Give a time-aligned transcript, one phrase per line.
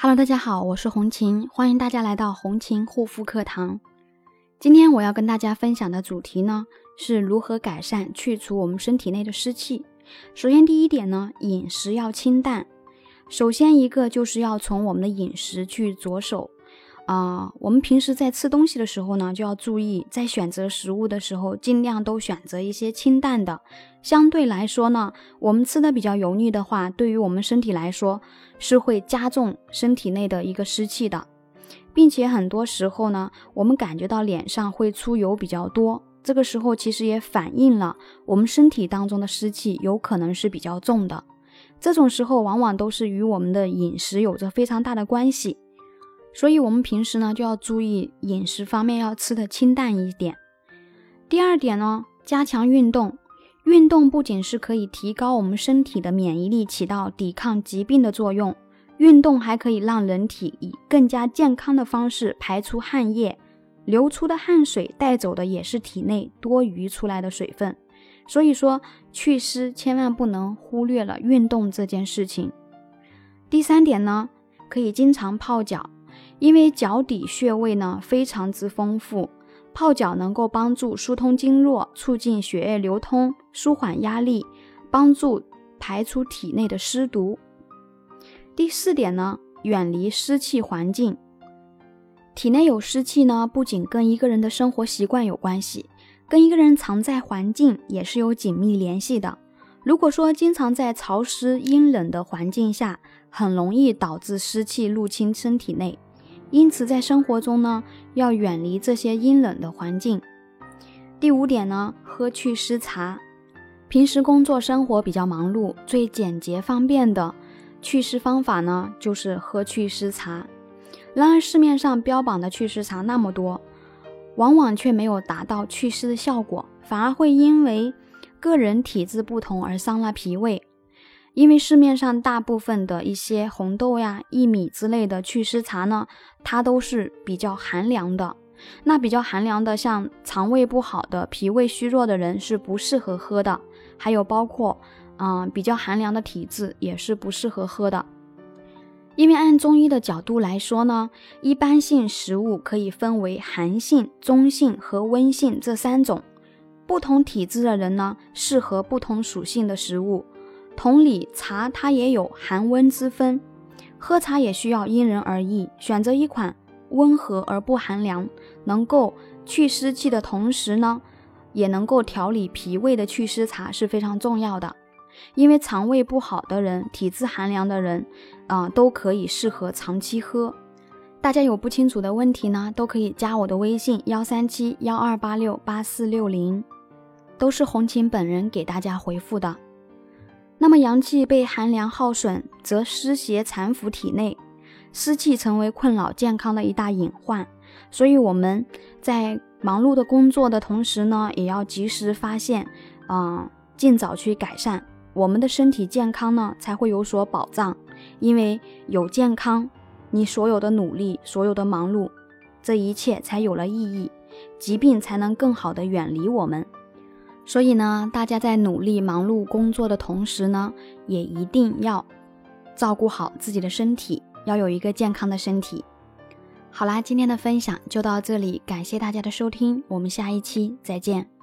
[0.00, 3.80] Hello，大家好，我是红琴，欢迎大家来到红琴护肤课堂。
[4.60, 6.66] 今天我要跟大家分享的主题呢，
[6.96, 9.84] 是如何改善去除我们身体内的湿气。
[10.36, 12.64] 首先，第一点呢，饮食要清淡。
[13.28, 16.48] 首先一个就是要从我们的饮食去着手。
[17.08, 23.62] 啊，我们平时在吃东西的时候呢，就要注意，在选择食物的时候，尽量都选择一些清淡的。
[24.02, 25.10] 相对来说呢，
[25.40, 28.20] 我们吃的比较油腻的话，对于我们身体来说
[28.58, 31.26] 是会加重身体内的一个湿气的，
[31.94, 37.96] 并且很多时候呢，我们感觉到脸上会出油比较多，这个时候其实也反映了
[38.26, 41.24] 我们身体当中的湿气有可能是比较重的。
[41.80, 45.56] 这种时候往往都是与我们的饮食有着非常大的关系。
[46.38, 50.36] 所以，我们平时呢就要注意饮食方面，要吃的清淡一点。
[51.28, 53.18] 第二点呢，加强运动。
[53.64, 58.54] 运动不仅是可以提高我们身体的免疫力，起到抵抗疾病的作用，
[58.98, 63.36] 运动还可以让人体以更加健康的方式排出汗液，
[63.84, 67.76] 流出的汗水带走的也是体内多余出来的水分。
[68.28, 72.52] 所以说，祛湿千万不能忽略了运动这件事情。
[73.50, 74.28] 第三点呢，
[74.68, 75.90] 可以经常泡脚。
[76.38, 79.28] 因为脚底穴位呢非常之丰富，
[79.74, 84.44] 泡脚能够帮助疏通经络，促进血液流通，舒缓压力，
[84.90, 85.42] 帮助
[85.78, 87.38] 排出体内的湿毒。
[88.54, 91.16] 第四点呢，远离湿气环境。
[92.34, 95.86] 体内有湿气呢，不仅跟一个人的生活习惯有关系，
[96.28, 99.38] 跟一个人常在环境也是有紧密联系的。
[99.82, 105.98] 如果说经常在潮湿阴冷的环境下，很容易导致湿气入侵身体内。
[106.50, 107.82] 因此，在生活中呢，
[108.14, 110.20] 要远离这些阴冷的环境。
[111.20, 113.18] 第五点呢，喝祛湿茶。
[113.88, 117.34] 平时工作生活比较忙碌，最简洁方便的
[117.80, 120.46] 祛湿方法呢，就是喝祛湿茶。
[121.14, 123.60] 然而，市面上标榜的祛湿茶那么多，
[124.36, 127.92] 往往却没有达到祛湿的效果，反而会因为
[128.40, 130.62] 个人体质不同而伤了脾胃。
[131.38, 136.08] 因为市面上大部分的一些红豆呀、薏米之类的祛湿茶呢，
[136.42, 138.34] 它都是比较寒凉的。
[138.82, 143.60] 那比较寒凉的，像肠胃不好的、脾胃虚弱的人是不适合喝的。
[143.96, 144.80] 还有包括，
[145.18, 148.04] 嗯，比较寒凉的体质也是不适合喝的。
[149.14, 151.08] 因为按中医的角度来说呢，
[151.40, 156.20] 一般性食物可以分为寒性、中性和温性这三种。
[156.84, 160.26] 不同体质的人呢，适合不同属性的食物。
[160.78, 163.40] 同理，茶它也有寒温之分，
[163.98, 165.68] 喝茶也需要因人而异。
[165.76, 166.54] 选择一款
[166.90, 168.28] 温和而不寒凉，
[168.62, 169.12] 能够
[169.44, 171.02] 去湿气的同时呢，
[171.52, 174.72] 也能够调理脾胃的祛湿茶是非常重要的。
[175.34, 178.06] 因为肠胃不好的人、体质寒凉的人，
[178.46, 180.54] 啊，都可以适合长期喝。
[181.20, 186.62] 大家有不清楚的问题呢，都可以加我的微信幺三七幺二八六八四六零，
[187.36, 189.56] 都是红琴本人给大家回复的。
[190.58, 194.36] 那么阳气被寒凉耗损，则湿邪缠伏体内，
[194.92, 197.46] 湿气成为困扰健康的一大隐患。
[197.90, 198.66] 所以我们
[199.00, 202.66] 在忙碌的工作的同时呢，也要及时发现，
[203.08, 207.76] 嗯，尽早去改善我们的身体健康呢，才会有所保障。
[208.18, 209.70] 因为有健康，
[210.10, 212.10] 你所有的努力、所有的忙碌，
[212.62, 214.10] 这一切才有了意义，
[214.58, 216.66] 疾病才能更好的远离我们。
[217.48, 220.70] 所以呢，大家在努力忙碌工作的同时呢，
[221.06, 222.04] 也一定要
[222.76, 225.82] 照顾好自己的身体，要有一个健康的身体。
[226.70, 231.37] 好啦，今天的分享就到这里，感谢大家的收听，我们下一期再见。